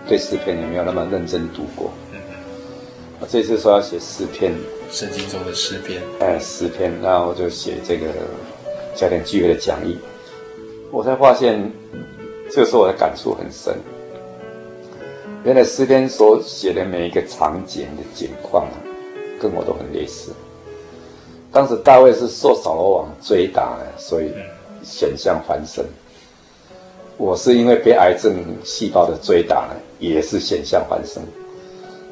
[0.08, 1.92] 对诗篇也没有那么认真读过。
[3.20, 4.54] 我这次说要写诗篇，
[4.92, 6.02] 圣经中的诗篇。
[6.20, 8.08] 哎，诗篇，那我就写这个
[8.96, 9.98] 家庭聚会的讲义，
[10.92, 11.72] 我才发现，
[12.52, 13.76] 这个时候我的感触很深。
[15.44, 18.76] 原来诗篇所写的每一个场景的景况啊，
[19.42, 20.32] 跟我都很类似。
[21.52, 24.32] 当时大卫是受扫罗王追打的，所以
[24.84, 25.84] 险象环生。
[27.18, 31.22] 我是因为被癌症细胞的追打呢，也是险象环生。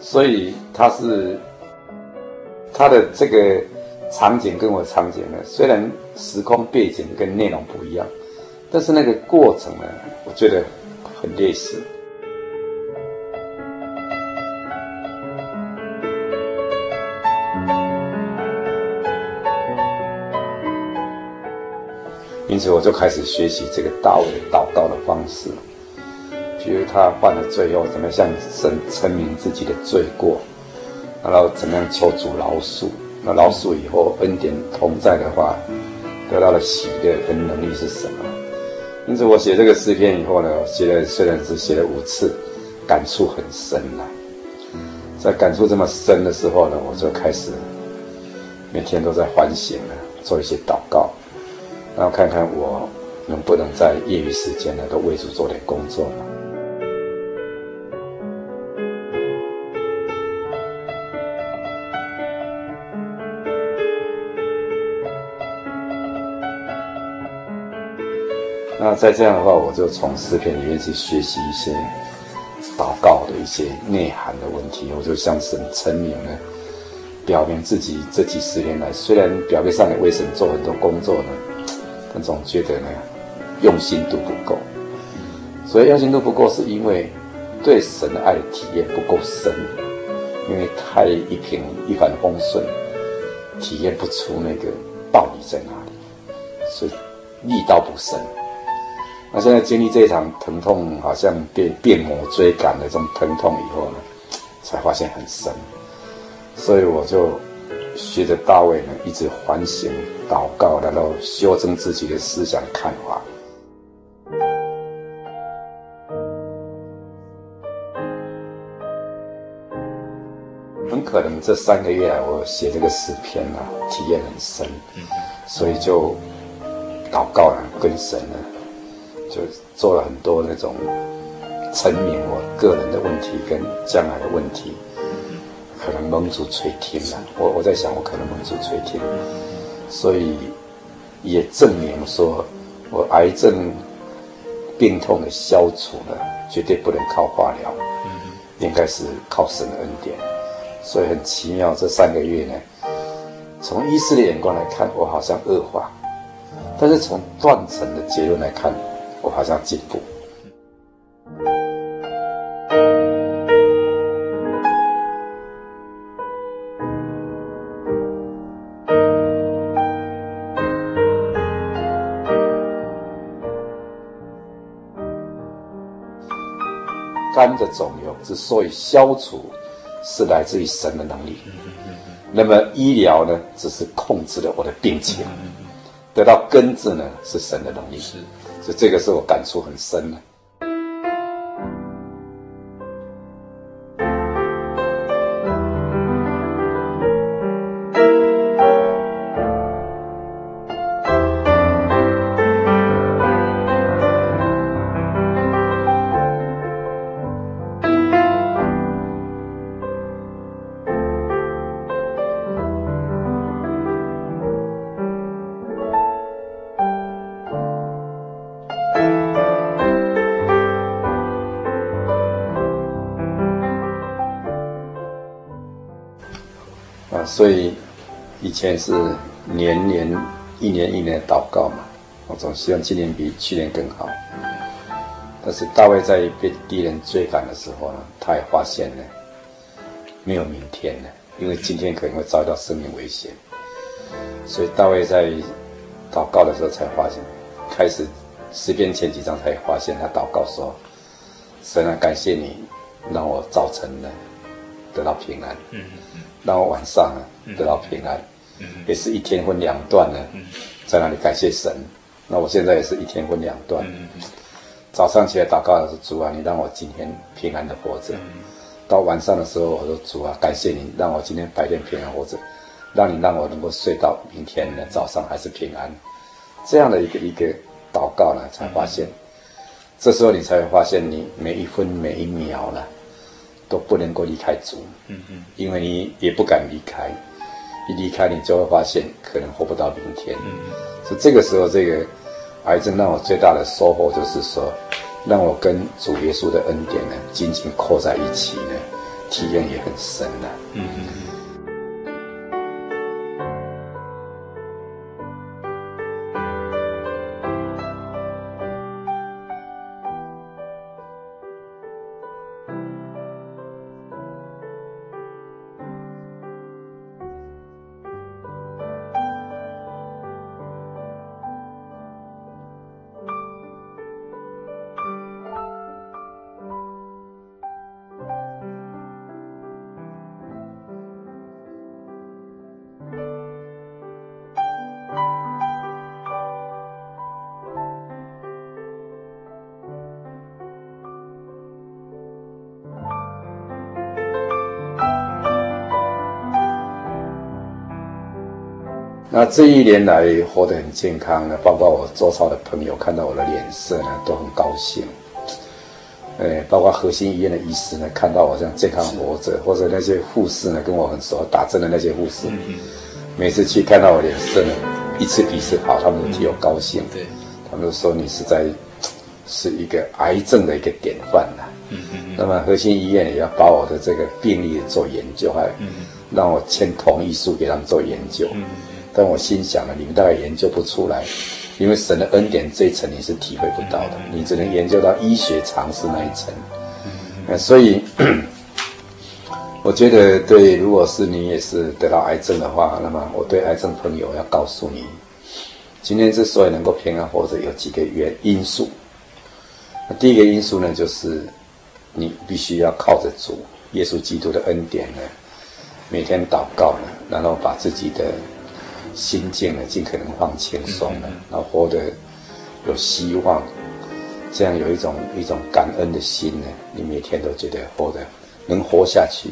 [0.02, 1.40] 所以他是
[2.74, 3.62] 他的这个
[4.12, 8.06] 场景跟我场景呢，虽然时空背景跟内容不一样，
[8.72, 9.84] 但是那个过程呢，
[10.26, 10.64] 我觉得
[11.22, 11.82] 很类似。
[22.56, 25.50] 因此，我就开始学习这个大卫祷告的方式。
[26.58, 30.40] 比如他犯了罪后，怎么样向神陈明自己的罪过，
[31.22, 32.86] 然后怎么样求主饶恕。
[33.26, 35.58] 那饶恕以后，恩典同在的话，
[36.32, 38.24] 得到了喜乐跟能力是什么？
[39.06, 42.34] 因此，我写这个诗篇以后呢，写了虽然只写了五次，
[42.88, 44.06] 感触很深了。
[45.20, 47.52] 在感触这么深的时候呢，我就开始
[48.72, 51.10] 每天都在反省了，做一些祷告。
[51.98, 52.90] 然后看看我
[53.26, 56.26] 能不能在业余时间呢，都为主做点工作嘛。
[68.78, 71.72] 那再这样的话，我就从诗篇里面去学习一些
[72.78, 76.30] 祷告的一些内涵的问题，我就向神陈明呢，
[77.26, 81.45] 表明自己这几十年来，虽然表面上也为神做很多工作呢。
[82.18, 82.88] 那总觉得呢，
[83.62, 84.58] 用心度不够，
[85.68, 87.12] 所以用心度不够，是因为
[87.62, 89.54] 对神的爱体验不够深，
[90.50, 92.64] 因为太一平一帆风顺，
[93.60, 94.72] 体验不出那个
[95.12, 95.92] 道理在哪里，
[96.72, 96.92] 所以
[97.46, 98.18] 力道不深。
[99.34, 103.98] 那现在经历这一场疼痛，好像被变魔追赶的这种疼痛以后呢，
[104.64, 105.52] 才发现很深，
[106.56, 107.38] 所以我就。
[107.96, 109.92] 学着大卫呢，一直反省、
[110.30, 113.22] 祷告，然后修正自己的思想看法。
[120.90, 124.68] 很可能这三个月，我写这个诗篇啊，体验很深，
[125.48, 126.16] 所以就
[127.12, 128.36] 祷告了，跟神呢，
[129.30, 129.42] 就
[129.76, 130.76] 做了很多那种
[131.74, 134.74] 陈明我个人的问题跟将来的问题。
[135.86, 139.00] 可能蒙主垂听了，我我在想，我可能蒙主垂听，
[139.88, 140.36] 所以
[141.22, 142.44] 也证明说，
[142.90, 143.72] 我癌症
[144.80, 146.18] 病痛的消除呢，
[146.50, 147.72] 绝对不能靠化疗，
[148.58, 150.18] 应该是靠神的恩典。
[150.82, 152.54] 所以很奇妙，这三个月呢，
[153.62, 155.92] 从医师的眼光来看，我好像恶化，
[156.80, 158.74] 但是从断层的结论来看，
[159.22, 160.00] 我好像进步。
[177.36, 179.44] 肝的肿瘤之所以消除，
[180.06, 181.38] 是来自于神的能力。
[182.32, 185.26] 那么医疗呢，只是控制了我的病情，
[186.14, 188.00] 得到根治呢，是神的能力。
[188.00, 188.18] 是，
[188.62, 190.18] 所以这个是我感触很深的。
[228.80, 228.94] 是
[229.46, 230.18] 年年
[230.60, 231.86] 一年一年祷告嘛，
[232.28, 234.10] 我总希望今年比去年更好。
[235.44, 239.04] 但是大卫在被敌人追赶的时候呢，他也发现呢，
[240.24, 243.32] 没有明天了，因为今天可能会遭到生命危险。
[244.48, 245.26] 所以大卫在
[246.12, 247.20] 祷告的时候才发现，
[247.70, 248.08] 开始
[248.54, 250.74] 诗篇前几章才发现，他祷告说
[251.62, 252.64] ：“神啊，感谢你
[253.14, 254.10] 让我早晨呢
[254.94, 255.56] 得到平安。”
[256.44, 257.18] 让我晚上啊
[257.58, 258.22] 得到平安，
[258.88, 260.20] 也是一天分两段呢，
[260.86, 261.76] 在那里感谢神。
[262.28, 263.86] 那我现在也是一天分两段，
[264.92, 268.16] 早上起来祷告的是主啊，你让我今天平安的活着。
[268.88, 272.38] 到晚上的时候，我说主啊，感谢你让我今天白天平安活着，
[272.94, 275.92] 让你让我能够睡到明天的早上还是平安。
[276.68, 277.48] 这样的一个一个
[277.92, 279.08] 祷告呢，才发现，
[280.00, 282.82] 这时候你才会发现，你每一分每一秒呢，
[283.70, 284.84] 都不能够离开主，
[285.56, 287.12] 因为你也不敢离开，
[287.88, 290.52] 一离开你就会发现可能活不到明天，嗯，
[291.04, 292.06] 所以这个时候这个
[292.66, 294.74] 癌症让我最大的收获就是说，
[295.26, 298.74] 让我跟主耶稣的恩典呢紧紧扣在一起呢，
[299.30, 301.35] 体验也很深了，嗯嗯。
[349.38, 355.04] 那这一年来活得很健康呢，包括我周遭的朋友看到我的脸色呢，都很高兴。
[356.40, 362.48] 哎，包括核心医院的医师呢，看到我这样健康活着，或者那些护士呢，跟我很熟，打针的那些护士，
[363.38, 364.72] 每次去看到我脸色呢，
[365.20, 367.04] 一次比一次好，他们都替我高兴。
[367.14, 367.26] 对，
[367.70, 368.64] 他们都说你是在
[369.46, 371.64] 是一个癌症的一个典范呐。
[371.90, 372.36] 嗯嗯。
[372.38, 375.70] 那么核心医院也要把我的这个病例做研究，还
[376.34, 378.48] 让我签同意书给他们做研究。
[378.54, 378.64] 嗯。
[379.18, 381.24] 但我心想了，你们大概研究不出来，
[381.78, 386.54] 因为神的恩典这一层你是体会不到的，你只能研究到医学常识那一层。
[387.48, 388.04] 那所以，
[389.84, 395.06] 我觉得对，如果是你也是得到癌症的话，那么我对癌症朋友要告诉你，
[396.02, 398.90] 今天之所以能够平安活着，有几个原因素。
[400.10, 401.48] 那第一个因素呢，就是
[402.14, 403.60] 你必须要靠着主
[403.94, 405.22] 耶稣基督的恩典呢，
[406.10, 408.26] 每天祷告呢，然后把自己的。
[409.16, 412.12] 心境呢，尽可能放轻松了，然后活得
[412.86, 413.64] 有希望，
[414.52, 418.20] 这样有一种一种感恩的心呢，你每天都觉得活得
[418.68, 419.50] 能活下去，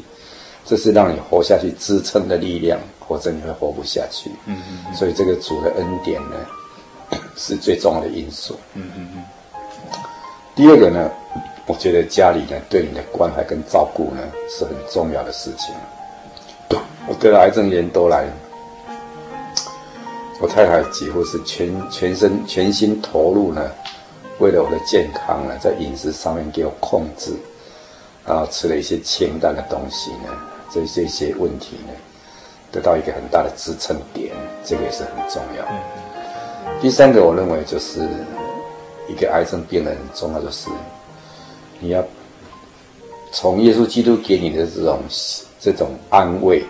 [0.65, 4.29] 这是让你活下去支撑的力量，否则你会活不下去。
[4.45, 4.93] 嗯嗯。
[4.93, 6.35] 所以这个主的恩典呢，
[7.37, 8.55] 是最重要的因素。
[8.73, 9.23] 嗯嗯嗯。
[10.55, 11.09] 第二个呢，
[11.67, 15.73] 我觉得家里呢对你的关怀跟照顾呢是很重要的事情。
[17.07, 18.27] 我得了癌症年多来。
[20.43, 23.71] 我太太几乎是全全身全心投入呢，
[24.39, 27.31] 为了我的健康呢，在饮食上面给我控制，
[28.25, 30.37] 然后吃了一些清淡的东西呢，
[30.69, 31.93] 这这些问题呢，
[32.73, 34.35] 得到一个很大的支撑点，
[34.65, 35.65] 这个也是很重要。
[36.81, 38.05] 第三个，我认为就是
[39.07, 40.67] 一个癌症病人很重要，就是
[41.79, 42.03] 你要
[43.31, 44.99] 从耶稣基督给你的这种
[45.57, 46.65] 这种安慰，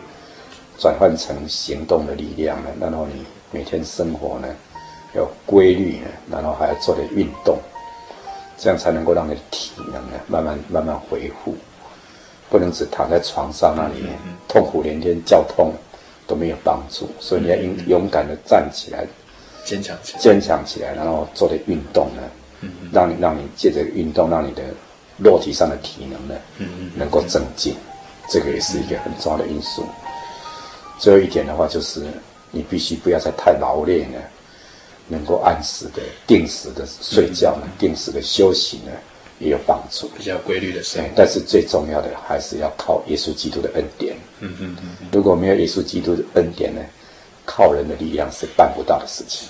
[0.77, 3.25] 转换成行动的力量呢，然后你。
[3.53, 4.47] 每天生活呢，
[5.13, 7.55] 要规律呢，然后还要做点运动，
[8.57, 11.55] 这样才能够让你的体能呢慢慢慢慢恢复，
[12.49, 15.71] 不能只躺在床上那里面痛苦连天，叫痛
[16.25, 17.07] 都没有帮助。
[17.19, 19.05] 所以你要勇勇敢的站起来，
[19.63, 22.23] 坚强起来，坚强起来，然后做点运动呢，
[22.91, 24.63] 让你让你借着运动，让你的
[25.19, 26.35] 肉体上的体能呢，
[26.95, 27.75] 能够增进，
[28.29, 29.85] 这个也是一个很重要的因素。
[30.97, 32.07] 最后一点的话就是。
[32.55, 34.19] 你必须不要再太劳累呢，
[35.07, 38.91] 能够按时的、定时的睡觉呢，嗯、定时的休息呢，
[39.39, 40.07] 也有帮助。
[40.15, 41.09] 比较规律的生活。
[41.15, 44.15] 但是最重要的还是要靠耶稣基督的恩典。
[44.39, 45.07] 嗯嗯嗯。
[45.11, 46.81] 如果没有耶稣基督的恩典呢，
[47.43, 49.49] 靠人的力量是办不到的事情。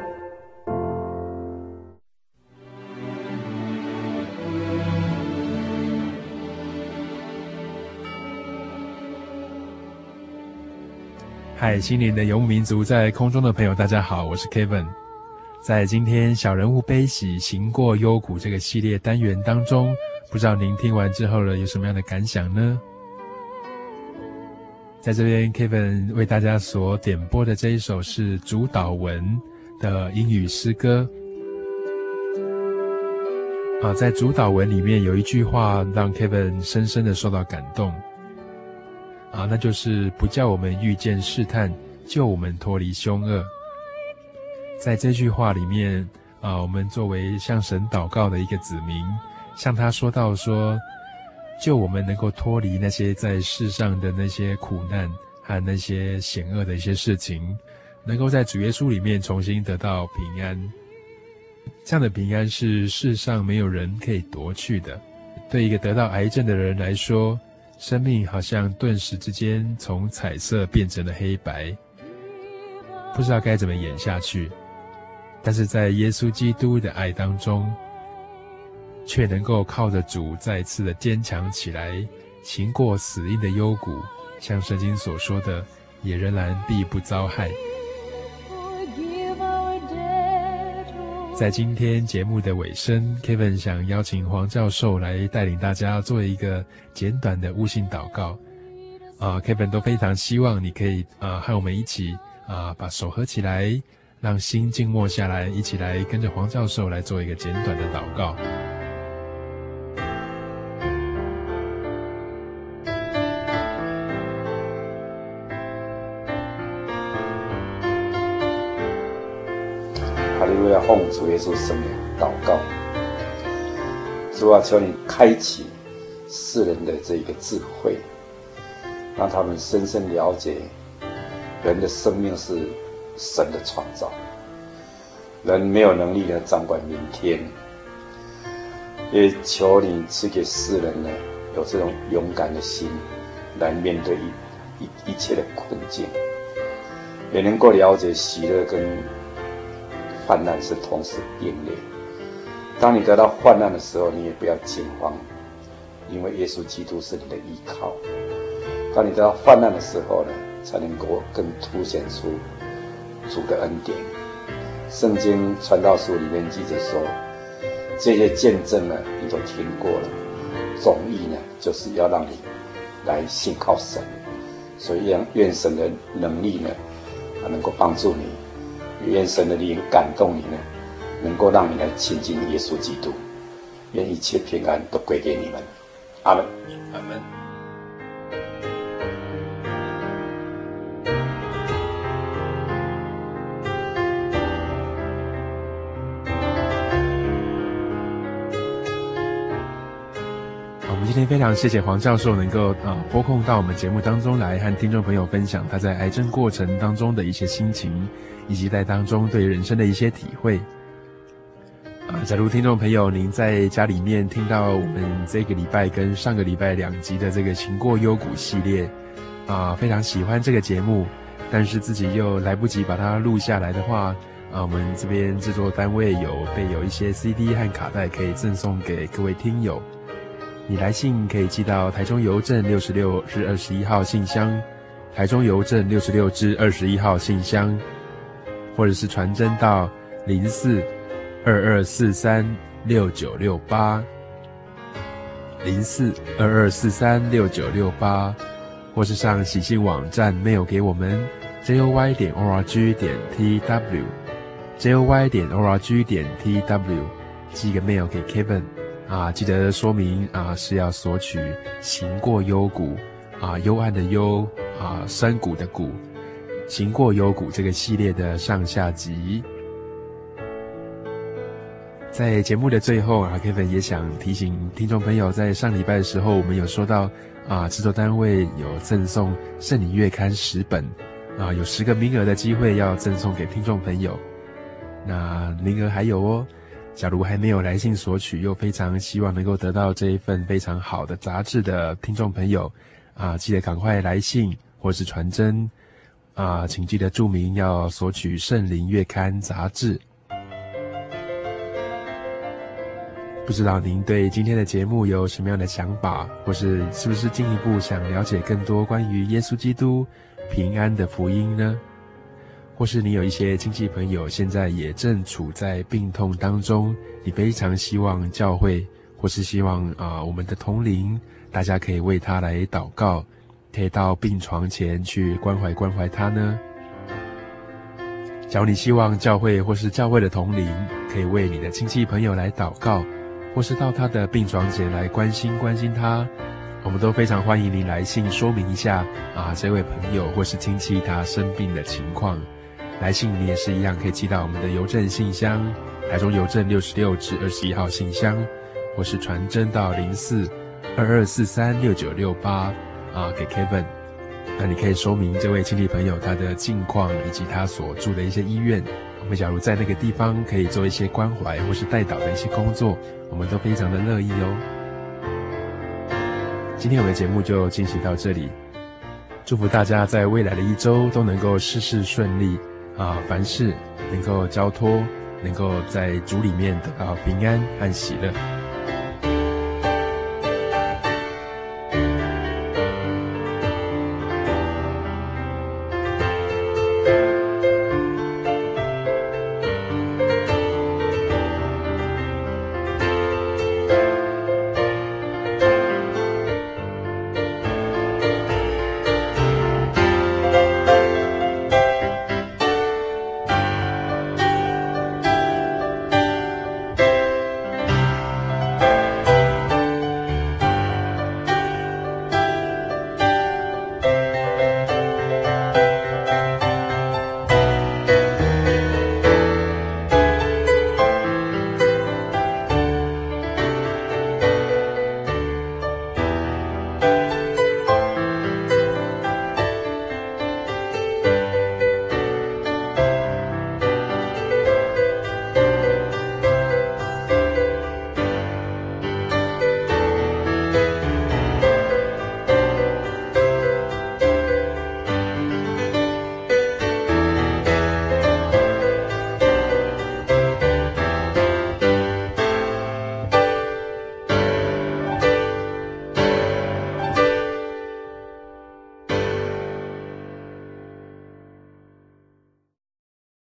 [11.71, 14.85] 嗨，心灵的游牧民族，在空中的朋友，大家好，我是 Kevin。
[15.61, 19.95] 在今天小人物悲喜行过幽谷这个系列单元当中，
[20.29, 22.77] 不知道您听完之后呢，有什么样的感想呢？
[24.99, 29.23] 在这边，Kevin 为大家所点播的这一首是主祷文
[29.79, 31.09] 的英语诗歌。
[33.81, 37.93] 啊，在主祷文里面有一句话让 Kevin 深深的受到感动。
[39.31, 41.73] 啊，那就是不叫我们遇见试探，
[42.05, 43.43] 救我们脱离凶恶。
[44.79, 46.07] 在这句话里面
[46.41, 49.03] 啊，我们作为向神祷告的一个子民，
[49.55, 50.77] 向他说到说，
[51.63, 55.09] 救我们能够脱离那些在世上的那些苦难
[55.41, 57.57] 和那些险恶的一些事情，
[58.03, 60.59] 能够在主耶稣里面重新得到平安。
[61.85, 64.99] 这样的平安是世上没有人可以夺去的。
[65.49, 67.39] 对一个得到癌症的人来说，
[67.81, 71.75] 生命好像顿时之间从彩色变成了黑白，
[73.15, 74.51] 不知道该怎么演下去。
[75.41, 77.67] 但是在耶稣基督的爱当中，
[79.07, 82.07] 却能够靠着主再次的坚强起来，
[82.43, 83.99] 行过死荫的幽谷，
[84.39, 85.65] 像圣经所说的，
[86.03, 87.49] 也仍然必不遭害。
[91.41, 96.63] 在今天节目的尾声，Kevin 想邀请黄教授来带领大家做一个
[96.93, 98.37] 简短的悟性祷告。
[99.17, 102.15] 啊，Kevin 都非常希望你可以啊和我们一起
[102.47, 103.81] 啊把手合起来。
[104.19, 108.35] 让心静默下来，一起来跟着黄教授来做一个简短的祷告。
[120.71, 122.57] 要，奉主耶稣圣名祷告。
[124.33, 125.67] 主啊，求你开启
[126.27, 127.97] 世人的这一个智慧，
[129.17, 130.57] 让他们深深了解
[131.63, 132.57] 人的生命是。
[133.17, 134.09] 神的创造，
[135.43, 137.45] 人没有能力来掌管明天，
[139.11, 141.09] 也求你赐给世人呢
[141.55, 142.89] 有这种勇敢的心，
[143.59, 146.05] 来面对一一一切的困境，
[147.33, 148.81] 也能够了解喜乐跟
[150.31, 151.73] 患难是同时并列。
[152.79, 155.11] 当你得到患难的时候，你也不要惊慌，
[156.09, 157.91] 因为耶稣基督是你的依靠。
[158.95, 160.31] 当你得到患难的时候呢，
[160.63, 162.29] 才能够更凸显出。
[163.29, 163.97] 主的恩典，
[164.89, 167.01] 圣经传道书里面记着说，
[167.99, 170.07] 这些见证呢，你都听过了。
[170.81, 172.37] 总意呢，就是要让你
[173.05, 174.01] 来信靠神，
[174.77, 176.69] 所以愿愿神的能力呢，
[177.43, 178.23] 啊，能够帮助你；
[179.07, 180.57] 愿神的灵感动你呢，
[181.23, 183.13] 能够让你来亲近耶稣基督。
[183.93, 185.61] 愿一切平安都归给你们。
[186.23, 186.45] 阿门。
[186.93, 187.21] 阿门。
[201.11, 208.07] 今天非常谢谢黄教授能够啊拨空到我们节目当中来和听众朋友分享他在癌症过程当中的一些心情，
[208.47, 210.57] 以及在当中对人生的一些体会。
[212.07, 218.89] 啊，假如听众朋友您在家里面听到我们这个礼拜跟上个礼拜两集的这个行过幽谷系列，
[219.47, 221.05] 啊，非常喜欢这个节目，
[221.51, 224.15] 但是自己又来不及把它录下来的话，
[224.49, 229.81] 啊，我们这边制作单位有备有一些 CD 和卡带可以赠送给各位听友。
[230.71, 234.49] 你来信可以寄到台中邮政六十六至二十一号信箱，
[235.13, 237.77] 台中邮政六十六至二十一号信箱，
[238.77, 239.91] 或者是传真到
[240.25, 240.81] 零四
[241.43, 242.49] 二二四三
[242.85, 244.01] 六九六八
[245.65, 248.33] 零四二二四三六九六八，
[248.95, 251.21] 或是上喜信网站 mail 给我们
[251.65, 256.97] joy 点 org 点 tw，joy 点 org 点 tw，
[257.51, 258.63] 寄个 mail 给 Kevin
[259.11, 261.37] 啊，记得说明啊是要索取
[261.81, 262.95] 《行过幽谷》
[263.45, 264.47] 啊，幽暗的幽
[264.79, 265.87] 啊，山谷的谷，
[266.69, 269.43] 《行过幽谷》这个系列的上下集。
[272.09, 277.11] 在节目的最后啊，Kevin 也想提醒听众朋友，在上礼拜的时候，我们有说到
[277.49, 280.85] 啊，制作单位有赠送《圣灵月刊》十本，
[281.37, 284.17] 啊，有十个名额的机会要赠送给听众朋友。
[285.05, 286.47] 那名额还有哦，
[286.93, 292.71] 假如还没有来信索取，又非常希望能够得到这一份非常好的杂志的听众朋友，
[293.15, 295.69] 啊，记得赶快来信或是传真，
[296.35, 299.99] 啊，请记得注明要索取《圣灵月刊》杂志。
[303.47, 310.05] 不知道您对今天的节目有什么样的想法，或是是不是进一步想了解更多关于耶稣基督
[310.51, 311.77] 平安的福音呢？
[312.81, 318.83] 或是你有一些亲戚朋友现在也正处在病痛当中，你非常希望教会，
[319.17, 321.21] 或是希望啊、我们的同龄，
[321.51, 323.23] 大家可以为他来祷告，
[323.71, 326.59] 可以到病床前去关怀关怀他呢？
[328.47, 330.67] 假如你希望教会或是教会的同龄
[331.07, 333.05] 可以为你的亲戚朋友来祷告。
[333.53, 336.27] 或是到他的病床前来关心关心他，
[336.81, 339.05] 我们都非常欢迎您来信说明一下
[339.35, 342.41] 啊，这位朋友或是亲戚他生病的情况。
[343.01, 345.59] 来信你也是一样，可以寄到我们的邮政信箱，
[346.07, 348.37] 台中邮政六十六至二十一号信箱，
[348.95, 350.47] 或是传真到零四
[350.95, 352.71] 二二四三六九六八
[353.11, 353.83] 啊，给 Kevin。
[354.59, 358.83] 那你可以说明这位亲戚朋友他的近况以及他所住的一些医院。
[359.19, 362.95] 我们假如在那个地方可以做一些关怀或是代祷的一些工作，
[363.31, 364.55] 我们都非常的乐意哦。
[366.77, 368.49] 今天我们的节目就进行到这里，
[369.43, 372.59] 祝福大家在未来的一周都能够事事顺利
[372.97, 373.73] 啊，凡事
[374.11, 375.01] 能够交托，
[375.43, 378.60] 能够在主里面得到平安和喜乐。